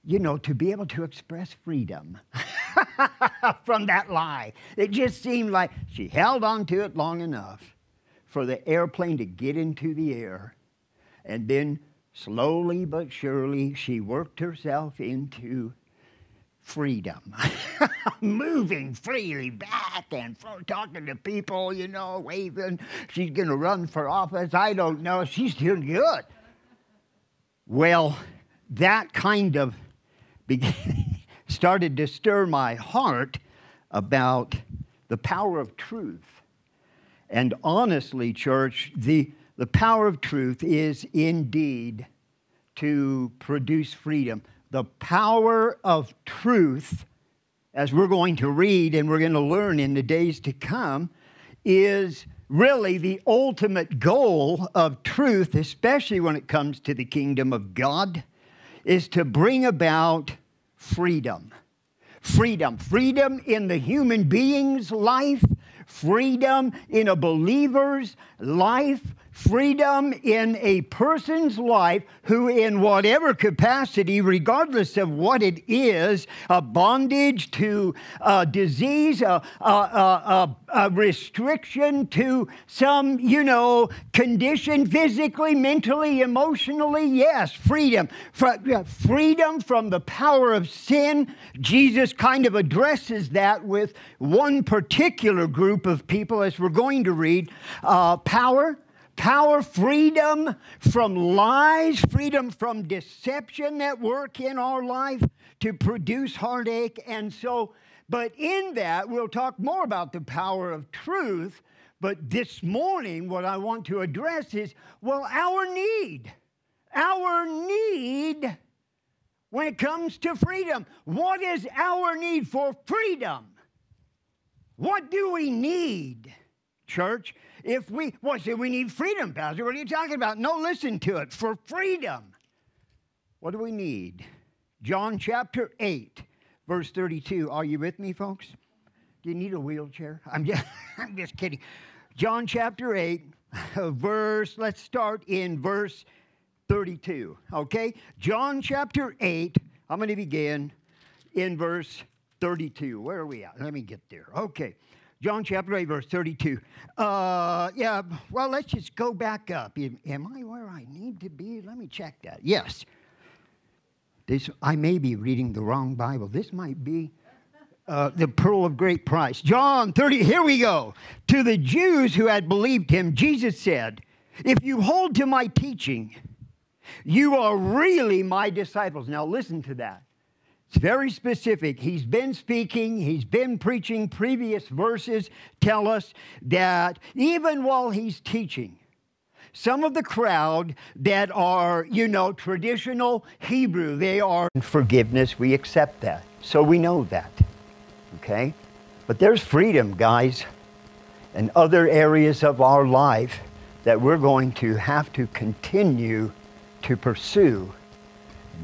you 0.04 0.20
know, 0.20 0.38
to 0.38 0.54
be 0.54 0.72
able 0.72 0.86
to 0.88 1.04
express 1.04 1.56
freedom. 1.64 2.20
from 3.64 3.86
that 3.88 4.10
lie. 4.10 4.54
It 4.78 4.92
just 4.92 5.22
seemed 5.22 5.52
like 5.52 5.72
she 5.92 6.08
held 6.08 6.44
on 6.44 6.66
to 6.68 6.82
it 6.82 6.96
long 6.96 7.22
enough 7.22 7.76
for 8.26 8.46
the 8.46 8.66
airplane 8.68 9.18
to 9.18 9.26
get 9.26 9.58
into 9.58 9.94
the 9.94 10.14
air. 10.14 10.56
And 11.24 11.48
then, 11.48 11.80
slowly 12.14 12.86
but 12.86 13.12
surely, 13.12 13.74
she 13.74 14.00
worked 14.00 14.40
herself 14.40 15.00
into 15.00 15.74
freedom. 16.66 17.34
Moving 18.22 18.94
freely 18.94 19.52
back 19.52 20.08
and 20.12 20.38
forth, 20.38 20.66
talking 20.66 21.06
to 21.06 21.16
people, 21.16 21.72
you 21.72 21.88
know, 21.88 22.20
waving. 22.20 22.80
She's 23.12 23.30
going 23.30 23.48
to 23.48 23.56
run 23.56 23.86
for 23.88 24.10
office. 24.10 24.54
I 24.54 24.74
don't 24.74 25.02
know. 25.02 25.24
She's 25.24 25.54
doing 25.54 25.86
good. 25.86 26.26
Well, 27.68 28.18
that 28.72 29.14
kind 29.14 29.56
of 29.56 29.76
started 31.48 31.96
to 31.98 32.08
stir 32.08 32.48
my 32.48 32.74
heart 32.76 33.38
about 33.92 34.56
the 35.08 35.18
power 35.18 35.60
of 35.60 35.78
truth. 35.78 36.42
And 37.30 37.54
honestly, 37.64 38.34
church, 38.34 38.92
the, 38.96 39.32
the 39.56 39.68
power 39.68 40.08
of 40.08 40.20
truth 40.20 40.64
is 40.64 41.06
indeed 41.14 42.08
to 42.78 43.32
produce 43.38 43.94
freedom. 43.94 44.42
The 44.76 44.84
power 44.84 45.78
of 45.86 46.14
truth, 46.26 47.06
as 47.74 47.94
we're 47.94 48.10
going 48.10 48.36
to 48.36 48.50
read 48.50 48.94
and 48.94 49.08
we're 49.08 49.20
going 49.20 49.32
to 49.32 49.40
learn 49.40 49.80
in 49.80 49.94
the 49.94 50.04
days 50.04 50.42
to 50.42 50.52
come, 50.52 51.10
is 51.64 52.26
really 52.50 52.98
the 52.98 53.22
ultimate 53.26 54.02
goal 54.02 54.68
of 54.76 55.02
truth, 55.04 55.56
especially 55.56 56.20
when 56.20 56.36
it 56.36 56.50
comes 56.50 56.82
to 56.82 56.94
the 56.94 57.06
kingdom 57.06 57.54
of 57.54 57.74
God, 57.74 58.22
is 58.84 59.08
to 59.08 59.24
bring 59.24 59.64
about 59.66 60.34
freedom. 60.76 61.54
Freedom. 62.20 62.76
Freedom 62.76 63.42
in 63.46 63.70
the 63.70 63.78
human 63.78 64.24
being's 64.24 64.92
life, 64.92 65.46
freedom 65.86 66.74
in 66.90 67.08
a 67.08 67.16
believer's 67.16 68.18
life, 68.40 69.16
freedom 69.36 70.14
in 70.24 70.56
a 70.62 70.80
person's 70.84 71.60
life 71.60 72.04
who, 72.24 72.48
in 72.48 72.80
whatever 72.80 73.34
capacity, 73.34 74.22
regardless 74.22 74.96
of 74.96 75.10
what 75.12 75.44
it 75.44 75.62
is 75.68 76.26
a 76.50 76.62
bondage 76.62 77.52
to 77.52 77.94
a 78.22 78.46
disease, 78.46 79.22
a, 79.22 79.42
a, 79.60 79.66
a, 79.66 80.56
a, 80.74 80.90
restriction 80.90 82.08
to 82.08 82.48
some, 82.68 83.20
you 83.20 83.44
know, 83.44 83.90
condition 84.14 84.88
physically, 84.88 85.54
mentally, 85.54 86.22
emotionally, 86.22 87.06
yes, 87.06 87.52
freedom. 87.52 88.08
Freedom 88.86 89.60
from 89.60 89.90
the 89.90 90.00
power 90.00 90.54
of 90.54 90.70
sin. 90.70 91.36
Jesus 91.60 92.14
kind 92.14 92.46
of 92.46 92.56
addresses 92.56 93.30
that 93.32 93.66
with 93.66 93.96
one 94.18 94.64
particular 94.64 95.46
group 95.46 95.86
of 95.86 96.08
people, 96.08 96.42
as 96.42 96.58
we're 96.58 96.70
going 96.70 97.04
to 97.04 97.12
read 97.12 97.52
uh, 97.84 98.16
power 98.16 98.80
power, 99.16 99.62
freedom 99.62 100.56
from 100.80 101.16
lies, 101.16 102.00
freedom 102.10 102.50
from 102.52 102.84
deception 102.84 103.80
that 103.80 104.00
work 104.00 104.40
in 104.40 104.58
our 104.58 104.84
life 104.84 105.24
to 105.60 105.74
produce 105.74 106.36
heartache. 106.36 107.02
And 107.08 107.34
so, 107.34 107.74
but 108.10 108.34
in 108.38 108.74
that, 108.76 109.10
we'll 109.10 109.28
talk 109.28 109.58
more 109.60 109.84
about 109.84 110.14
the 110.14 110.22
power 110.22 110.72
of 110.72 110.92
truth. 110.92 111.62
But 112.02 112.30
this 112.30 112.62
morning, 112.62 113.30
what 113.30 113.46
I 113.46 113.58
want 113.58 113.86
to 113.86 114.02
address 114.02 114.54
is 114.54 114.74
well, 115.02 115.28
our 115.30 115.74
need, 115.74 116.32
our 116.94 117.46
need 117.46 118.58
when 119.50 119.68
it 119.68 119.78
comes 119.78 120.18
to 120.20 120.36
freedom. 120.36 120.86
What 121.06 121.42
is 121.42 121.68
our 121.76 122.16
need 122.18 122.48
for 122.48 122.76
freedom? 122.86 123.48
What 124.76 125.10
do 125.10 125.32
we 125.32 125.50
need, 125.50 126.34
church? 126.86 127.34
If 127.66 127.90
we, 127.90 128.14
what, 128.22 128.42
say 128.42 128.54
we 128.54 128.70
need 128.70 128.92
freedom, 128.92 129.34
Pastor? 129.34 129.66
What 129.66 129.74
are 129.74 129.80
you 129.80 129.88
talking 129.88 130.14
about? 130.14 130.38
No, 130.38 130.60
listen 130.60 131.00
to 131.00 131.18
it. 131.18 131.34
For 131.34 131.58
freedom, 131.66 132.26
what 133.40 133.52
do 133.52 133.58
we 133.58 133.72
need? 133.72 134.24
John 134.84 135.18
chapter 135.18 135.72
8, 135.80 136.22
verse 136.68 136.92
32. 136.92 137.50
Are 137.50 137.66
you 137.66 137.80
with 137.80 137.98
me, 137.98 138.14
folks? 138.14 138.46
Do 139.24 139.30
you 139.30 139.36
need 139.36 139.56
a 139.56 139.60
wheelchair? 139.60 140.22
I'm 140.32 140.46
just, 140.46 140.64
I'm 141.00 141.18
just 141.18 141.36
kidding. 141.38 141.60
John 142.16 142.46
chapter 142.46 142.96
8, 142.96 143.24
verse, 143.76 144.60
let's 144.60 144.80
start 144.80 145.24
in 145.26 145.60
verse 145.60 146.06
32. 146.70 147.36
Okay? 147.52 147.96
John 148.20 148.62
chapter 148.62 149.16
8, 149.20 149.58
I'm 149.90 149.98
going 149.98 150.10
to 150.10 150.16
begin 150.16 150.72
in 151.34 151.58
verse 151.58 152.04
32. 152.42 153.02
Where 153.02 153.18
are 153.18 153.26
we 153.26 153.44
at? 153.44 153.60
Let 153.60 153.74
me 153.74 153.82
get 153.82 154.02
there. 154.12 154.28
Okay. 154.38 154.76
John 155.26 155.44
chapter 155.44 155.74
8, 155.74 155.86
verse 155.86 156.06
32. 156.06 156.60
Uh, 157.00 157.72
yeah, 157.74 158.04
well, 158.30 158.48
let's 158.48 158.68
just 158.68 158.96
go 158.96 159.12
back 159.12 159.50
up. 159.50 159.76
Am 159.76 160.28
I 160.32 160.44
where 160.44 160.68
I 160.68 160.86
need 160.88 161.20
to 161.22 161.32
be? 161.32 161.62
Let 161.62 161.80
me 161.80 161.88
check 161.88 162.22
that. 162.22 162.42
Yes. 162.44 162.86
This, 164.28 164.52
I 164.62 164.76
may 164.76 165.00
be 165.00 165.16
reading 165.16 165.52
the 165.52 165.62
wrong 165.62 165.96
Bible. 165.96 166.28
This 166.28 166.54
might 166.54 166.84
be 166.84 167.12
uh, 167.88 168.12
the 168.16 168.28
pearl 168.28 168.66
of 168.66 168.78
great 168.78 169.04
price. 169.04 169.42
John 169.42 169.94
30, 169.94 170.22
here 170.22 170.44
we 170.44 170.60
go. 170.60 170.94
To 171.30 171.42
the 171.42 171.58
Jews 171.58 172.14
who 172.14 172.28
had 172.28 172.48
believed 172.48 172.92
him, 172.92 173.16
Jesus 173.16 173.60
said, 173.60 174.02
If 174.46 174.60
you 174.62 174.80
hold 174.80 175.16
to 175.16 175.26
my 175.26 175.48
teaching, 175.48 176.16
you 177.04 177.36
are 177.36 177.58
really 177.58 178.22
my 178.22 178.52
disciples. 178.52 179.08
Now, 179.08 179.26
listen 179.26 179.64
to 179.64 179.74
that. 179.74 180.04
It's 180.68 180.78
very 180.78 181.10
specific. 181.10 181.80
He's 181.80 182.06
been 182.06 182.34
speaking, 182.34 183.00
he's 183.00 183.24
been 183.24 183.58
preaching. 183.58 184.08
Previous 184.10 184.68
verses 184.68 185.30
tell 185.62 185.88
us 185.88 186.14
that 186.42 187.00
even 187.14 187.64
while 187.64 187.92
he's 187.92 188.20
teaching, 188.20 188.78
some 189.54 189.86
of 189.86 189.94
the 189.94 190.04
crowd 190.04 190.76
that 190.98 191.32
are, 191.34 191.88
you 191.90 192.10
know, 192.10 192.34
traditional 192.34 193.26
Hebrew, 193.40 193.96
they 193.96 194.20
are 194.20 194.50
forgiveness. 194.60 195.40
We 195.40 195.54
accept 195.54 196.02
that. 196.02 196.24
So 196.42 196.62
we 196.62 196.78
know 196.78 197.06
that. 197.06 197.32
Okay? 198.18 198.54
But 199.08 199.18
there's 199.18 199.42
freedom, 199.42 199.96
guys, 199.96 200.44
in 201.34 201.52
other 201.56 201.88
areas 201.88 202.44
of 202.44 202.60
our 202.60 202.86
life 202.86 203.40
that 203.86 204.02
we're 204.02 204.18
going 204.18 204.52
to 204.54 204.76
have 204.76 205.14
to 205.14 205.28
continue 205.28 206.32
to 206.82 206.98
pursue. 206.98 207.72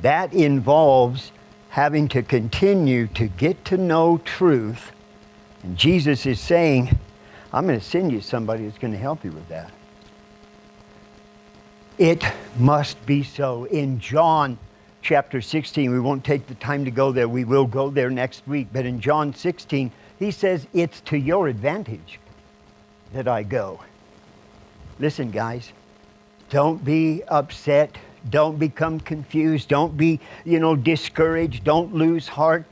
That 0.02 0.34
involves 0.34 1.32
having 1.72 2.10
to 2.10 2.22
continue 2.22 3.08
to 3.08 3.28
get 3.28 3.64
to 3.64 3.78
know 3.78 4.18
truth. 4.26 4.92
And 5.64 5.78
Jesus 5.78 6.26
is 6.26 6.38
saying, 6.38 7.00
I'm 7.54 7.66
going 7.66 7.80
to 7.80 7.86
send 7.86 8.12
you 8.12 8.20
somebody 8.20 8.66
that's 8.66 8.78
going 8.78 8.92
to 8.92 9.00
help 9.00 9.24
you 9.24 9.32
with 9.32 9.48
that. 9.48 9.72
It 11.98 12.26
must 12.58 13.04
be 13.06 13.24
so. 13.24 13.64
In 13.66 14.02
John 14.02 14.58
chapter 15.02 15.40
16, 15.40 15.90
we 15.90 16.00
won't 16.02 16.26
take 16.26 16.46
the 16.48 16.56
time 16.56 16.84
to 16.84 16.92
go 16.92 17.14
there. 17.14 17.30
We 17.30 17.46
will 17.46 17.68
go 17.68 17.90
there 17.90 18.10
next 18.10 18.46
week. 18.46 18.68
But 18.74 18.86
in 18.86 19.00
John 19.00 19.34
16, 19.34 19.92
he 20.20 20.32
says, 20.32 20.68
It's 20.74 21.00
to 21.02 21.18
your 21.18 21.48
advantage 21.48 22.20
that 23.14 23.30
I 23.30 23.44
go. 23.44 23.80
Listen, 25.00 25.32
guys, 25.32 25.72
don't 26.50 26.84
be 26.84 27.24
upset 27.30 27.96
don't 28.30 28.60
become 28.60 29.00
confused. 29.00 29.70
Don't 29.70 29.98
be, 29.98 30.20
you 30.46 30.60
know, 30.60 30.76
discouraged. 30.76 31.64
Don't 31.64 31.94
lose 31.94 32.28
heart. 32.28 32.66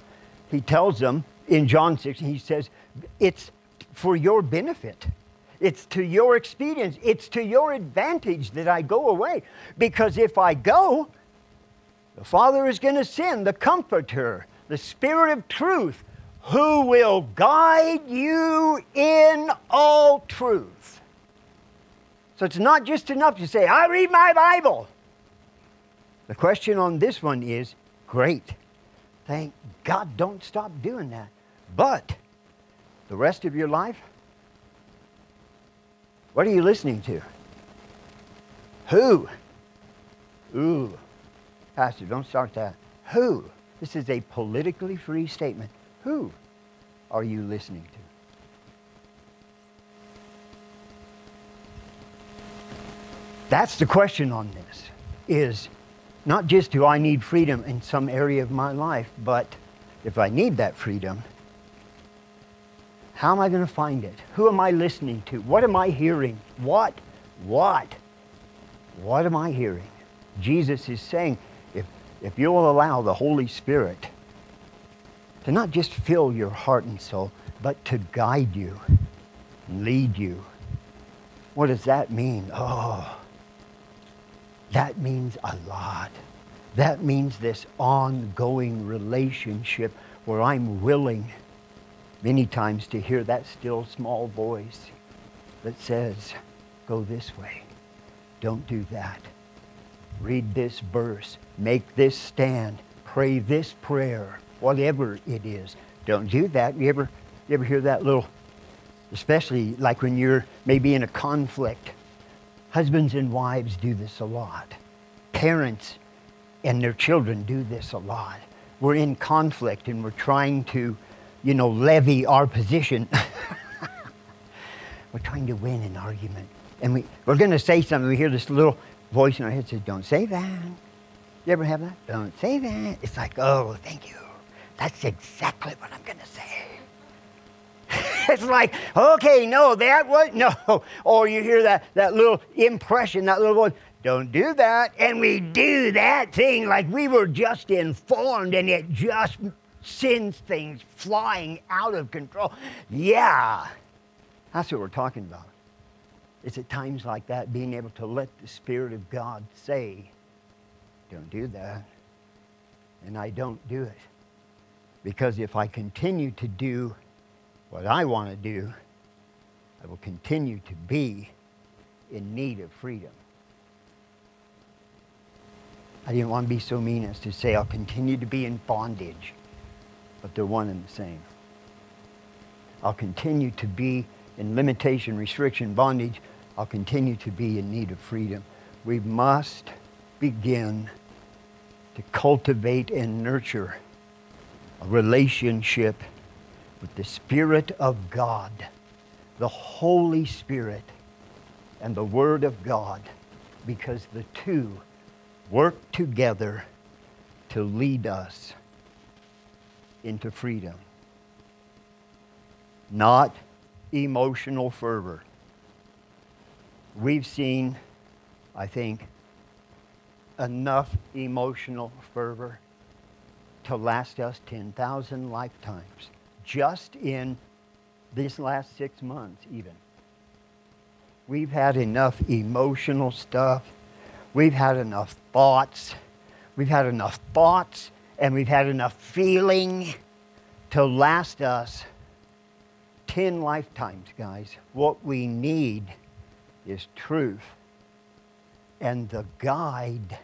He 0.51 0.61
tells 0.61 0.99
them 0.99 1.23
in 1.47 1.67
John 1.67 1.97
6, 1.97 2.19
he 2.19 2.37
says, 2.37 2.69
it's 3.19 3.51
for 3.93 4.15
your 4.15 4.41
benefit. 4.41 5.07
It's 5.59 5.85
to 5.87 6.03
your 6.03 6.37
experience. 6.37 6.97
It's 7.03 7.27
to 7.29 7.43
your 7.43 7.73
advantage 7.73 8.51
that 8.51 8.67
I 8.67 8.81
go 8.81 9.09
away. 9.09 9.43
Because 9.77 10.17
if 10.17 10.37
I 10.37 10.53
go, 10.53 11.09
the 12.15 12.23
Father 12.23 12.67
is 12.67 12.79
going 12.79 12.95
to 12.95 13.05
send 13.05 13.45
the 13.45 13.53
Comforter, 13.53 14.45
the 14.67 14.77
Spirit 14.77 15.31
of 15.31 15.47
truth, 15.47 16.03
who 16.43 16.81
will 16.81 17.21
guide 17.35 18.07
you 18.07 18.79
in 18.93 19.51
all 19.69 20.23
truth. 20.27 21.01
So 22.37 22.45
it's 22.45 22.57
not 22.57 22.85
just 22.85 23.09
enough 23.09 23.37
to 23.37 23.47
say, 23.47 23.67
I 23.67 23.87
read 23.87 24.11
my 24.11 24.31
Bible. 24.33 24.87
The 26.29 26.35
question 26.35 26.77
on 26.77 26.99
this 26.99 27.23
one 27.23 27.41
is 27.41 27.73
great. 28.05 28.53
Thank 29.25 29.51
God, 29.83 30.15
don't 30.15 30.43
stop 30.43 30.71
doing 30.83 31.09
that. 31.09 31.29
But 31.75 32.15
the 33.07 33.15
rest 33.15 33.45
of 33.45 33.55
your 33.55 33.67
life, 33.67 33.97
what 36.35 36.45
are 36.45 36.51
you 36.51 36.61
listening 36.61 37.01
to? 37.01 37.19
Who? 38.89 39.27
Ooh, 40.55 40.95
Pastor, 41.75 42.05
don't 42.05 42.27
start 42.27 42.53
that. 42.53 42.75
Who? 43.05 43.43
This 43.79 43.95
is 43.95 44.07
a 44.11 44.21
politically 44.21 44.97
free 44.97 45.25
statement. 45.25 45.71
Who 46.03 46.31
are 47.09 47.23
you 47.23 47.41
listening 47.41 47.81
to? 47.81 47.97
That's 53.49 53.77
the 53.77 53.87
question 53.87 54.31
on 54.31 54.51
this 54.51 54.83
is 55.27 55.69
not 56.29 56.45
just 56.45 56.69
do 56.69 56.85
I 56.85 56.99
need 56.99 57.23
freedom 57.23 57.63
in 57.63 57.81
some 57.81 58.07
area 58.07 58.43
of 58.43 58.51
my 58.51 58.71
life, 58.71 59.09
but 59.17 59.47
if 60.05 60.19
I 60.19 60.29
need 60.29 60.57
that 60.57 60.75
freedom, 60.75 61.23
how 63.15 63.31
am 63.31 63.39
I 63.39 63.49
going 63.49 63.65
to 63.65 63.73
find 63.73 64.03
it? 64.03 64.13
Who 64.35 64.47
am 64.47 64.59
I 64.59 64.69
listening 64.69 65.23
to? 65.25 65.41
What 65.41 65.63
am 65.63 65.75
I 65.75 65.89
hearing? 65.89 66.39
What? 66.57 66.93
What? 67.45 67.87
What 69.01 69.25
am 69.25 69.35
I 69.35 69.49
hearing? 69.49 69.87
Jesus 70.39 70.87
is 70.87 71.01
saying, 71.01 71.39
if, 71.73 71.87
if 72.21 72.37
you'll 72.37 72.69
allow 72.69 73.01
the 73.01 73.15
Holy 73.15 73.47
Spirit 73.47 74.07
to 75.45 75.51
not 75.51 75.71
just 75.71 75.91
fill 75.91 76.31
your 76.31 76.51
heart 76.51 76.83
and 76.83 77.01
soul, 77.01 77.31
but 77.63 77.83
to 77.85 77.97
guide 78.11 78.55
you, 78.55 78.79
lead 79.67 80.15
you. 80.15 80.45
What 81.55 81.67
does 81.67 81.85
that 81.85 82.11
mean? 82.11 82.51
Oh, 82.53 83.18
that 84.71 84.97
means 84.97 85.37
a 85.43 85.55
lot. 85.67 86.11
That 86.75 87.03
means 87.03 87.37
this 87.37 87.65
ongoing 87.79 88.85
relationship 88.85 89.91
where 90.25 90.41
I'm 90.41 90.81
willing 90.81 91.31
many 92.21 92.45
times 92.45 92.85
to 92.87 93.01
hear 93.01 93.23
that 93.23 93.47
still 93.47 93.85
small 93.85 94.27
voice 94.27 94.85
that 95.63 95.79
says, 95.81 96.33
go 96.87 97.01
this 97.01 97.37
way. 97.37 97.63
Don't 98.41 98.65
do 98.67 98.85
that. 98.91 99.21
Read 100.21 100.53
this 100.53 100.79
verse. 100.79 101.37
Make 101.57 101.95
this 101.95 102.17
stand. 102.17 102.79
Pray 103.05 103.39
this 103.39 103.73
prayer. 103.81 104.39
Whatever 104.59 105.19
it 105.27 105.45
is. 105.45 105.75
Don't 106.05 106.27
do 106.27 106.47
that. 106.49 106.77
You 106.77 106.89
ever, 106.89 107.09
you 107.47 107.55
ever 107.55 107.63
hear 107.63 107.81
that 107.81 108.03
little, 108.03 108.27
especially 109.11 109.75
like 109.77 110.01
when 110.01 110.17
you're 110.17 110.45
maybe 110.65 110.93
in 110.93 111.03
a 111.03 111.07
conflict 111.07 111.91
Husbands 112.71 113.15
and 113.15 113.31
wives 113.31 113.77
do 113.77 113.93
this 113.93 114.19
a 114.19 114.25
lot. 114.25 114.73
Parents 115.31 115.97
and 116.63 116.81
their 116.81 116.93
children 116.93 117.43
do 117.43 117.63
this 117.63 117.93
a 117.93 117.97
lot. 117.97 118.39
We're 118.79 118.95
in 118.95 119.15
conflict 119.15 119.87
and 119.87 120.03
we're 120.03 120.11
trying 120.11 120.63
to, 120.65 120.95
you 121.43 121.53
know, 121.53 121.69
levy 121.69 122.25
our 122.25 122.47
position. 122.47 123.07
we're 125.13 125.19
trying 125.19 125.47
to 125.47 125.53
win 125.53 125.81
an 125.83 125.97
argument. 125.97 126.47
And 126.81 126.93
we, 126.93 127.05
we're 127.25 127.35
going 127.35 127.51
to 127.51 127.59
say 127.59 127.81
something. 127.81 128.07
We 128.07 128.17
hear 128.17 128.29
this 128.29 128.49
little 128.49 128.77
voice 129.11 129.39
in 129.39 129.45
our 129.45 129.51
head 129.51 129.67
say, 129.67 129.81
Don't 129.85 130.05
say 130.05 130.25
that. 130.27 130.61
You 131.45 131.53
ever 131.53 131.63
have 131.63 131.81
that? 131.81 131.95
Don't 132.07 132.37
say 132.39 132.59
that. 132.59 132.97
It's 133.01 133.17
like, 133.17 133.37
Oh, 133.37 133.75
thank 133.83 134.09
you. 134.09 134.15
That's 134.77 135.03
exactly 135.03 135.73
what 135.79 135.91
I'm 135.91 136.03
going 136.03 136.19
to 136.19 136.27
say. 136.27 136.78
It's 138.29 138.43
like, 138.43 138.73
okay, 138.95 139.45
no, 139.45 139.75
that 139.75 140.07
was, 140.07 140.29
no. 140.33 140.83
Or 141.03 141.27
you 141.27 141.41
hear 141.41 141.63
that, 141.63 141.83
that 141.93 142.13
little 142.13 142.41
impression, 142.55 143.25
that 143.25 143.39
little 143.39 143.55
voice, 143.55 143.73
don't 144.03 144.31
do 144.31 144.53
that. 144.53 144.93
And 144.97 145.19
we 145.19 145.39
do 145.39 145.91
that 145.93 146.33
thing 146.33 146.67
like 146.67 146.89
we 146.89 147.07
were 147.07 147.27
just 147.27 147.69
informed 147.71 148.55
and 148.55 148.69
it 148.69 148.89
just 148.89 149.37
sends 149.81 150.37
things 150.37 150.81
flying 150.95 151.59
out 151.69 151.93
of 151.93 152.11
control. 152.11 152.53
Yeah, 152.89 153.67
that's 154.53 154.71
what 154.71 154.79
we're 154.79 154.87
talking 154.87 155.23
about. 155.23 155.45
It's 156.43 156.57
at 156.57 156.69
times 156.69 157.05
like 157.05 157.27
that 157.27 157.51
being 157.51 157.73
able 157.73 157.89
to 157.91 158.05
let 158.05 158.29
the 158.39 158.47
Spirit 158.47 158.93
of 158.93 159.09
God 159.09 159.43
say, 159.53 160.09
don't 161.11 161.29
do 161.29 161.47
that. 161.47 161.83
And 163.05 163.17
I 163.17 163.29
don't 163.29 163.65
do 163.67 163.83
it. 163.83 163.97
Because 165.03 165.39
if 165.39 165.55
I 165.55 165.67
continue 165.67 166.31
to 166.31 166.47
do 166.47 166.95
what 167.69 167.85
I 167.85 168.05
want 168.05 168.29
to 168.29 168.35
do, 168.35 168.73
I 169.83 169.87
will 169.87 169.97
continue 169.97 170.59
to 170.67 170.73
be 170.87 171.29
in 172.11 172.33
need 172.35 172.59
of 172.59 172.71
freedom. 172.71 173.11
I 176.07 176.13
didn't 176.13 176.29
want 176.29 176.45
to 176.45 176.49
be 176.49 176.59
so 176.59 176.81
mean 176.81 177.03
as 177.05 177.19
to 177.19 177.31
say 177.31 177.55
I'll 177.55 177.65
continue 177.65 178.17
to 178.17 178.25
be 178.25 178.45
in 178.45 178.59
bondage, 178.65 179.33
but 180.21 180.33
they're 180.33 180.45
one 180.45 180.69
and 180.69 180.85
the 180.85 180.91
same. 180.91 181.19
I'll 182.81 182.93
continue 182.93 183.51
to 183.51 183.67
be 183.67 184.05
in 184.37 184.55
limitation, 184.55 185.17
restriction, 185.17 185.73
bondage. 185.73 186.21
I'll 186.57 186.65
continue 186.65 187.15
to 187.17 187.29
be 187.29 187.59
in 187.59 187.69
need 187.71 187.91
of 187.91 187.99
freedom. 187.99 188.43
We 188.85 188.99
must 189.01 189.69
begin 190.19 190.89
to 191.95 192.01
cultivate 192.11 192.89
and 192.89 193.21
nurture 193.21 193.75
a 194.81 194.87
relationship 194.87 195.95
with 196.81 196.93
the 196.95 197.03
Spirit 197.03 197.71
of 197.79 198.09
God, 198.09 198.51
the 199.37 199.47
Holy 199.47 200.25
Spirit, 200.25 200.83
and 201.81 201.95
the 201.95 202.03
Word 202.03 202.43
of 202.43 202.63
God, 202.63 203.01
because 203.65 204.07
the 204.13 204.23
two 204.33 204.79
work 205.49 205.75
together 205.91 206.65
to 207.49 207.63
lead 207.63 208.05
us 208.05 208.53
into 210.03 210.31
freedom. 210.31 210.75
Not 212.91 213.35
emotional 213.91 214.69
fervor. 214.69 215.23
We've 216.95 217.25
seen, 217.25 217.77
I 218.55 218.67
think, 218.67 219.07
enough 220.37 220.95
emotional 221.13 221.91
fervor 222.13 222.59
to 223.65 223.75
last 223.75 224.19
us 224.19 224.39
10,000 224.47 225.31
lifetimes, 225.31 226.09
just 226.49 226.95
in 226.95 227.37
this 228.15 228.39
last 228.39 228.75
six 228.75 229.03
months, 229.03 229.45
even. 229.53 229.71
We've 231.27 231.51
had 231.51 231.77
enough 231.77 232.19
emotional 232.27 233.11
stuff. 233.11 233.63
We've 234.33 234.53
had 234.53 234.75
enough 234.75 235.15
thoughts. 235.31 235.93
We've 236.55 236.67
had 236.67 236.87
enough 236.87 237.19
thoughts 237.35 237.91
and 238.17 238.33
we've 238.33 238.47
had 238.47 238.65
enough 238.65 238.93
feeling 238.93 239.93
to 240.71 240.83
last 240.83 241.39
us 241.41 241.83
10 243.05 243.41
lifetimes, 243.41 244.07
guys. 244.17 244.55
What 244.73 245.05
we 245.05 245.27
need 245.27 245.85
is 246.65 246.87
truth 246.95 247.45
and 248.81 249.07
the 249.09 249.23
guide 249.37 250.17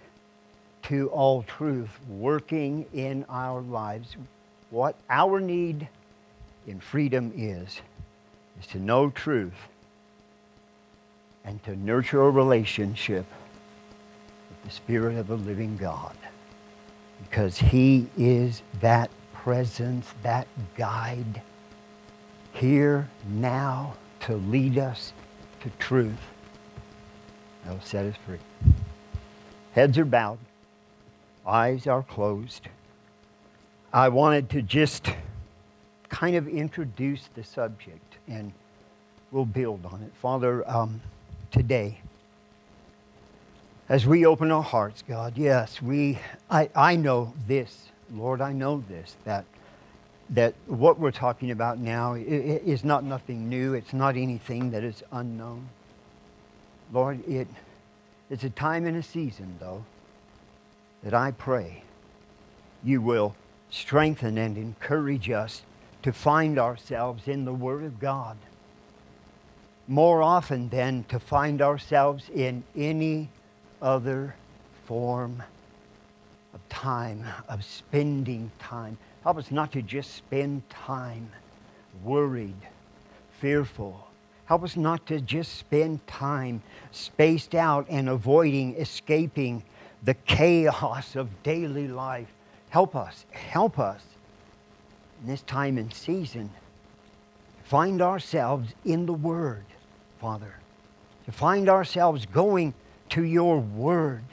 to 0.83 1.07
all 1.09 1.43
truth 1.43 1.91
working 2.09 2.87
in 2.93 3.25
our 3.29 3.61
lives. 3.61 4.15
What 4.71 4.95
our 5.07 5.39
need 5.39 5.87
in 6.67 6.79
freedom 6.79 7.31
is, 7.35 7.81
is 8.59 8.67
to 8.67 8.79
know 8.79 9.09
truth 9.09 9.53
and 11.43 11.63
to 11.63 11.75
nurture 11.75 12.23
a 12.23 12.29
relationship 12.29 13.25
with 14.49 14.63
the 14.63 14.71
Spirit 14.71 15.17
of 15.17 15.27
the 15.27 15.37
living 15.37 15.77
God. 15.77 16.15
Because 17.29 17.57
He 17.57 18.07
is 18.17 18.61
that 18.81 19.09
presence, 19.33 20.07
that 20.23 20.47
guide, 20.75 21.41
here, 22.53 23.07
now, 23.29 23.95
to 24.21 24.35
lead 24.35 24.77
us 24.77 25.13
to 25.61 25.69
truth. 25.77 26.13
That 27.63 27.73
will 27.73 27.81
set 27.81 28.05
us 28.05 28.15
free. 28.25 28.39
Heads 29.73 29.97
are 29.97 30.05
bowed, 30.05 30.39
eyes 31.45 31.85
are 31.85 32.01
closed. 32.01 32.69
I 33.93 34.09
wanted 34.09 34.49
to 34.51 34.61
just 34.61 35.09
kind 36.09 36.35
of 36.35 36.47
introduce 36.47 37.29
the 37.35 37.43
subject 37.43 38.17
and 38.27 38.51
we'll 39.31 39.45
build 39.45 39.85
on 39.85 40.01
it. 40.01 40.11
Father, 40.21 40.67
um, 40.69 41.01
today. 41.51 41.99
As 43.87 44.05
we 44.05 44.25
open 44.25 44.51
our 44.51 44.63
hearts, 44.63 45.03
God, 45.07 45.37
yes, 45.37 45.81
we, 45.81 46.19
I, 46.49 46.69
I 46.75 46.95
know 46.95 47.33
this, 47.47 47.89
Lord, 48.13 48.41
I 48.41 48.51
know 48.51 48.83
this, 48.89 49.15
that, 49.25 49.45
that 50.31 50.55
what 50.65 50.99
we're 50.99 51.11
talking 51.11 51.51
about 51.51 51.77
now 51.77 52.15
is 52.15 52.83
not 52.83 53.03
nothing 53.03 53.47
new. 53.47 53.73
It's 53.73 53.93
not 53.93 54.15
anything 54.15 54.71
that 54.71 54.83
is 54.83 55.03
unknown. 55.11 55.69
Lord, 56.91 57.27
it, 57.27 57.47
it's 58.29 58.43
a 58.43 58.49
time 58.49 58.85
and 58.85 58.97
a 58.97 59.03
season, 59.03 59.57
though, 59.59 59.85
that 61.03 61.13
I 61.13 61.31
pray 61.31 61.83
you 62.83 63.01
will 63.01 63.35
strengthen 63.69 64.37
and 64.37 64.57
encourage 64.57 65.29
us 65.29 65.61
to 66.05 66.13
find 66.13 66.59
ourselves 66.59 67.27
in 67.27 67.45
the 67.45 67.53
Word 67.53 67.83
of 67.83 67.99
God 67.99 68.37
more 69.87 70.21
often 70.21 70.69
than 70.69 71.03
to 71.05 71.19
find 71.19 71.63
ourselves 71.63 72.29
in 72.29 72.63
any 72.75 73.27
other 73.81 74.35
form 74.85 75.41
of 76.53 76.69
time, 76.69 77.25
of 77.49 77.65
spending 77.65 78.51
time. 78.59 78.99
Help 79.23 79.39
us 79.39 79.49
not 79.49 79.71
to 79.71 79.81
just 79.81 80.13
spend 80.13 80.69
time 80.69 81.27
worried, 82.03 82.67
fearful. 83.41 84.07
Help 84.45 84.63
us 84.63 84.77
not 84.77 85.07
to 85.07 85.19
just 85.19 85.55
spend 85.55 86.05
time 86.05 86.61
spaced 86.91 87.55
out 87.55 87.87
and 87.89 88.09
avoiding, 88.09 88.75
escaping 88.75 89.63
the 90.03 90.13
chaos 90.13 91.15
of 91.15 91.41
daily 91.41 91.87
life. 91.87 92.31
Help 92.69 92.95
us, 92.95 93.25
help 93.31 93.79
us 93.79 94.03
in 95.21 95.27
this 95.27 95.41
time 95.41 95.77
and 95.77 95.93
season 95.93 96.49
find 97.63 98.01
ourselves 98.01 98.73
in 98.83 99.05
the 99.05 99.13
Word 99.13 99.65
Father, 100.19 100.55
to 101.25 101.31
find 101.31 101.69
ourselves 101.69 102.25
going 102.25 102.73
to 103.09 103.23
your 103.23 103.59
word. 103.59 104.23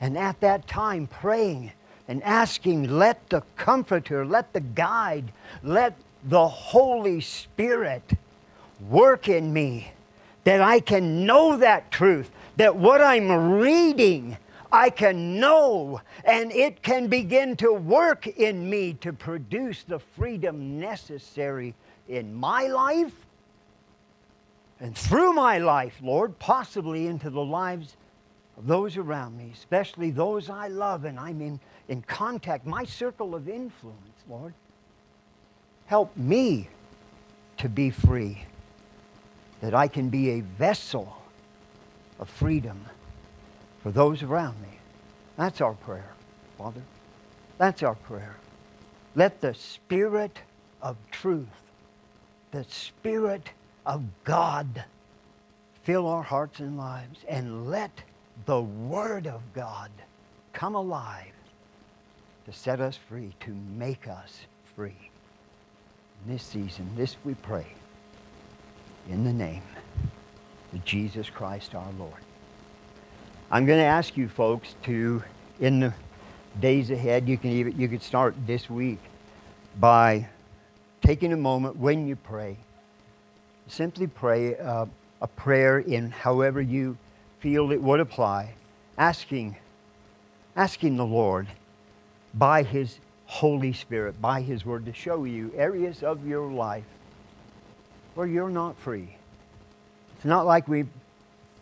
And 0.00 0.18
at 0.18 0.40
that 0.40 0.66
time 0.66 1.06
praying 1.06 1.72
and 2.08 2.22
asking, 2.22 2.90
let 2.90 3.28
the 3.30 3.42
Comforter, 3.56 4.24
let 4.24 4.52
the 4.52 4.60
Guide, 4.60 5.32
let 5.62 5.96
the 6.24 6.48
Holy 6.48 7.20
Spirit 7.20 8.12
work 8.88 9.28
in 9.28 9.52
me 9.52 9.92
that 10.44 10.60
I 10.60 10.80
can 10.80 11.26
know 11.26 11.56
that 11.58 11.90
truth, 11.90 12.30
that 12.56 12.76
what 12.76 13.00
I'm 13.00 13.52
reading, 13.52 14.36
I 14.76 14.90
can 14.90 15.40
know, 15.40 16.02
and 16.22 16.52
it 16.52 16.82
can 16.82 17.08
begin 17.08 17.56
to 17.56 17.72
work 17.72 18.26
in 18.26 18.68
me 18.68 18.92
to 19.00 19.10
produce 19.14 19.84
the 19.84 19.98
freedom 19.98 20.78
necessary 20.78 21.74
in 22.08 22.34
my 22.34 22.66
life 22.66 23.14
and 24.78 24.94
through 24.94 25.32
my 25.32 25.56
life, 25.56 25.98
Lord, 26.02 26.38
possibly 26.38 27.06
into 27.06 27.30
the 27.30 27.42
lives 27.42 27.96
of 28.58 28.66
those 28.66 28.98
around 28.98 29.38
me, 29.38 29.50
especially 29.54 30.10
those 30.10 30.50
I 30.50 30.68
love 30.68 31.06
and 31.06 31.18
I'm 31.18 31.40
in, 31.40 31.58
in 31.88 32.02
contact, 32.02 32.66
my 32.66 32.84
circle 32.84 33.34
of 33.34 33.48
influence, 33.48 34.24
Lord. 34.28 34.52
Help 35.86 36.14
me 36.18 36.68
to 37.56 37.70
be 37.70 37.88
free, 37.88 38.44
that 39.62 39.72
I 39.72 39.88
can 39.88 40.10
be 40.10 40.32
a 40.32 40.40
vessel 40.42 41.16
of 42.18 42.28
freedom 42.28 42.84
for 43.86 43.92
those 43.92 44.24
around 44.24 44.60
me. 44.62 44.80
That's 45.36 45.60
our 45.60 45.74
prayer, 45.74 46.10
Father. 46.58 46.82
That's 47.56 47.84
our 47.84 47.94
prayer. 47.94 48.34
Let 49.14 49.40
the 49.40 49.54
Spirit 49.54 50.40
of 50.82 50.96
truth, 51.12 51.46
the 52.50 52.64
Spirit 52.64 53.48
of 53.86 54.02
God 54.24 54.82
fill 55.84 56.08
our 56.08 56.24
hearts 56.24 56.58
and 56.58 56.76
lives 56.76 57.20
and 57.28 57.70
let 57.70 57.92
the 58.44 58.60
Word 58.60 59.28
of 59.28 59.40
God 59.54 59.92
come 60.52 60.74
alive 60.74 61.30
to 62.46 62.52
set 62.52 62.80
us 62.80 62.98
free, 63.08 63.34
to 63.38 63.54
make 63.76 64.08
us 64.08 64.40
free. 64.74 65.10
In 66.24 66.32
this 66.32 66.42
season, 66.42 66.90
this 66.96 67.14
we 67.24 67.34
pray 67.34 67.68
in 69.08 69.22
the 69.22 69.32
name 69.32 69.62
of 70.72 70.84
Jesus 70.84 71.30
Christ 71.30 71.76
our 71.76 71.92
Lord. 71.96 72.25
I'm 73.50 73.66
going 73.66 73.78
to 73.78 73.84
ask 73.84 74.16
you 74.16 74.28
folks 74.28 74.74
to, 74.84 75.22
in 75.60 75.80
the 75.80 75.94
days 76.60 76.90
ahead, 76.90 77.28
you 77.28 77.38
can 77.38 77.50
even, 77.50 77.78
you 77.78 77.88
could 77.88 78.02
start 78.02 78.34
this 78.46 78.68
week 78.68 78.98
by 79.78 80.28
taking 81.02 81.32
a 81.32 81.36
moment 81.36 81.76
when 81.76 82.06
you 82.08 82.16
pray 82.16 82.56
simply 83.68 84.06
pray 84.06 84.56
uh, 84.56 84.86
a 85.20 85.26
prayer 85.26 85.78
in 85.78 86.10
however 86.10 86.60
you 86.60 86.96
feel 87.40 87.72
it 87.72 87.82
would 87.82 88.00
apply, 88.00 88.54
asking, 88.98 89.56
asking 90.54 90.96
the 90.96 91.04
Lord 91.04 91.46
by 92.34 92.62
His 92.62 92.98
Holy 93.26 93.72
Spirit, 93.72 94.20
by 94.20 94.40
His 94.40 94.64
Word, 94.64 94.86
to 94.86 94.92
show 94.92 95.24
you 95.24 95.52
areas 95.56 96.02
of 96.02 96.26
your 96.26 96.50
life 96.50 96.84
where 98.14 98.26
you're 98.26 98.50
not 98.50 98.78
free. 98.78 99.16
It's 100.16 100.24
not 100.24 100.46
like 100.46 100.68
we, 100.68 100.86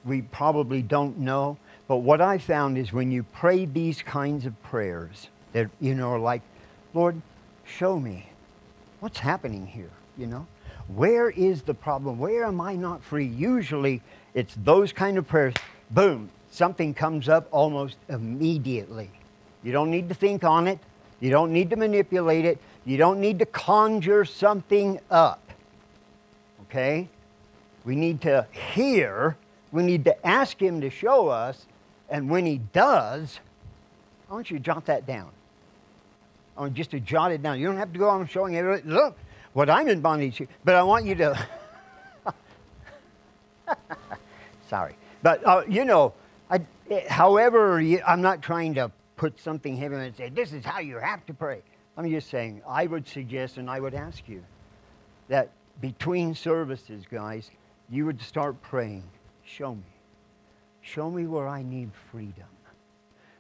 we 0.05 0.23
probably 0.23 0.83
don't 0.83 1.19
know, 1.19 1.57
but 1.87 1.99
what 1.99 2.21
I 2.21 2.39
found 2.39 2.79
is 2.79 2.93
when 2.93 3.11
you 3.11 3.23
pray 3.23 3.67
these 3.67 4.03
kinds 4.03 4.47
of 4.47 4.61
prayers, 4.63 5.29
that, 5.53 5.71
you 5.81 5.95
know, 5.95 6.17
like, 6.17 6.43
Lord, 6.95 7.21
show 7.65 7.99
me 7.99 8.29
what's 9.01 9.19
happening 9.19 9.67
here, 9.67 9.91
you 10.17 10.27
know? 10.27 10.47
Where 10.89 11.31
is 11.31 11.63
the 11.63 11.75
problem? 11.75 12.19
Where 12.19 12.45
am 12.45 12.61
I 12.61 12.75
not 12.75 13.03
free? 13.03 13.27
Usually 13.27 14.03
it's 14.35 14.55
those 14.65 14.93
kind 14.93 15.19
of 15.19 15.27
prayers. 15.27 15.55
Boom, 15.91 16.31
something 16.51 16.95
comes 16.95 17.29
up 17.29 17.49
almost 17.51 17.97
immediately. 18.09 19.11
You 19.63 19.73
don't 19.73 19.91
need 19.91 20.09
to 20.09 20.15
think 20.15 20.45
on 20.45 20.67
it. 20.67 20.79
You 21.21 21.31
don't 21.31 21.53
need 21.53 21.71
to 21.71 21.77
manipulate 21.77 22.45
it. 22.45 22.59
You 22.85 22.97
don't 22.97 23.21
need 23.21 23.39
to 23.39 23.47
conjure 23.47 24.25
something 24.25 25.01
up. 25.11 25.41
Okay? 26.63 27.09
We 27.85 27.97
need 27.97 28.21
to 28.23 28.47
hear. 28.51 29.37
We 29.73 29.83
need 29.83 30.05
to 30.05 30.27
ask 30.27 30.61
Him 30.61 30.81
to 30.83 30.91
show 30.91 31.29
us. 31.29 31.67
And 32.09 32.29
when 32.31 32.47
He 32.47 32.59
does, 32.59 33.41
I 34.31 34.35
want 34.35 34.51
you 34.51 34.59
to 34.59 34.63
jot 34.63 34.87
that 34.87 35.07
down. 35.07 35.31
I 36.57 36.63
want 36.63 36.75
just 36.75 36.93
to 36.93 37.01
jot 37.01 37.33
it 37.33 37.43
down. 37.43 37.59
You 37.59 37.67
don't 37.67 37.77
have 37.77 37.93
to 37.93 37.99
go 37.99 38.09
on 38.09 38.27
showing 38.27 38.57
everybody, 38.57 38.89
look, 38.89 39.19
what 39.53 39.71
I'm 39.71 39.89
in 39.89 40.01
bondage 40.01 40.37
to. 40.39 40.47
But 40.65 40.77
I 40.77 40.83
want 40.83 41.05
you 41.05 41.15
to. 41.17 41.49
Sorry. 44.69 44.95
But, 45.23 45.47
uh, 45.47 45.63
you 45.69 45.85
know, 45.85 46.13
I, 46.51 46.61
eh, 46.91 47.09
however, 47.09 47.81
you, 47.81 48.01
I'm 48.07 48.23
not 48.23 48.43
trying 48.43 48.75
to 48.75 48.91
put 49.17 49.41
something 49.41 49.77
heavy 49.77 49.97
and 49.97 50.15
say, 50.17 50.29
this 50.29 50.53
is 50.53 50.65
how 50.65 50.81
you 50.81 50.99
have 50.99 51.25
to 51.27 51.35
pray. 51.35 51.63
I'm 51.97 52.11
just 52.11 52.29
saying, 52.31 52.63
I 52.69 52.87
would 52.87 53.07
suggest 53.07 53.57
and 53.57 53.71
I 53.71 53.81
would 53.81 53.95
ask 53.95 54.29
you 54.29 54.43
that 55.29 55.51
between 55.81 56.35
services, 56.35 57.05
guys, 57.11 57.51
you 57.89 58.07
would 58.07 58.21
start 58.21 58.61
praying, 58.63 59.05
show 59.45 59.75
me. 59.75 59.83
Show 60.85 61.11
me 61.11 61.27
where 61.27 61.49
I 61.49 61.63
need 61.63 61.91
freedom. 62.13 62.45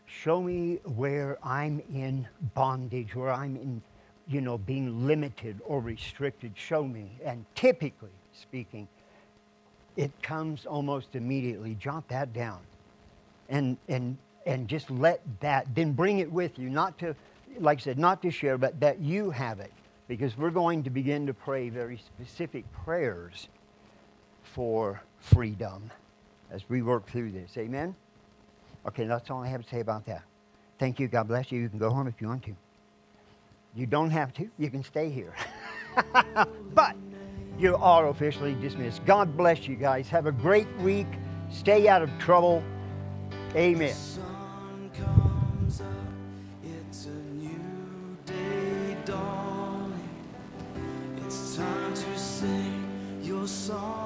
Show 0.06 0.40
me 0.40 0.80
where 0.96 1.36
I'm 1.42 1.82
in 1.92 2.26
bondage, 2.54 3.14
where 3.14 3.30
I'm 3.30 3.54
in, 3.56 3.82
you 4.26 4.40
know, 4.40 4.56
being 4.56 5.06
limited 5.06 5.60
or 5.66 5.80
restricted. 5.80 6.52
Show 6.56 6.84
me. 6.84 7.10
And 7.22 7.44
typically 7.54 8.16
speaking, 8.32 8.88
it 9.94 10.10
comes 10.22 10.64
almost 10.64 11.14
immediately. 11.14 11.74
Jot 11.74 12.08
that 12.08 12.32
down. 12.32 12.60
And, 13.50 13.76
and, 13.88 14.16
and 14.46 14.66
just 14.66 14.90
let 14.90 15.20
that, 15.40 15.66
then 15.74 15.92
bring 15.92 16.20
it 16.20 16.32
with 16.32 16.58
you, 16.58 16.70
not 16.70 16.98
to, 17.00 17.14
like 17.60 17.78
I 17.78 17.82
said, 17.82 17.98
not 17.98 18.22
to 18.22 18.30
share, 18.30 18.56
but 18.56 18.80
that 18.80 19.00
you 19.00 19.30
have 19.30 19.60
it. 19.60 19.72
Because 20.08 20.36
we're 20.38 20.50
going 20.50 20.82
to 20.84 20.90
begin 20.90 21.26
to 21.26 21.34
pray 21.34 21.68
very 21.68 21.98
specific 21.98 22.64
prayers 22.72 23.48
for 24.42 25.02
freedom 25.20 25.90
as 26.50 26.68
we 26.68 26.82
work 26.82 27.08
through 27.08 27.32
this. 27.32 27.56
Amen? 27.56 27.94
Okay, 28.86 29.06
that's 29.06 29.30
all 29.30 29.42
I 29.42 29.48
have 29.48 29.62
to 29.62 29.68
say 29.68 29.80
about 29.80 30.04
that. 30.06 30.22
Thank 30.78 31.00
you. 31.00 31.08
God 31.08 31.28
bless 31.28 31.50
you. 31.50 31.60
You 31.60 31.68
can 31.68 31.78
go 31.78 31.90
home 31.90 32.06
if 32.06 32.20
you 32.20 32.28
want 32.28 32.42
to. 32.44 32.56
You 33.74 33.86
don't 33.86 34.10
have 34.10 34.32
to, 34.34 34.48
you 34.58 34.70
can 34.70 34.84
stay 34.84 35.10
here. 35.10 35.34
but 36.74 36.96
you 37.58 37.76
are 37.76 38.08
officially 38.08 38.54
dismissed. 38.54 39.04
God 39.04 39.36
bless 39.36 39.66
you 39.66 39.76
guys. 39.76 40.08
Have 40.08 40.26
a 40.26 40.32
great 40.32 40.68
week. 40.78 41.08
Stay 41.50 41.88
out 41.88 42.02
of 42.02 42.10
trouble. 42.18 42.62
Amen. 43.56 43.94
song. 53.64 54.03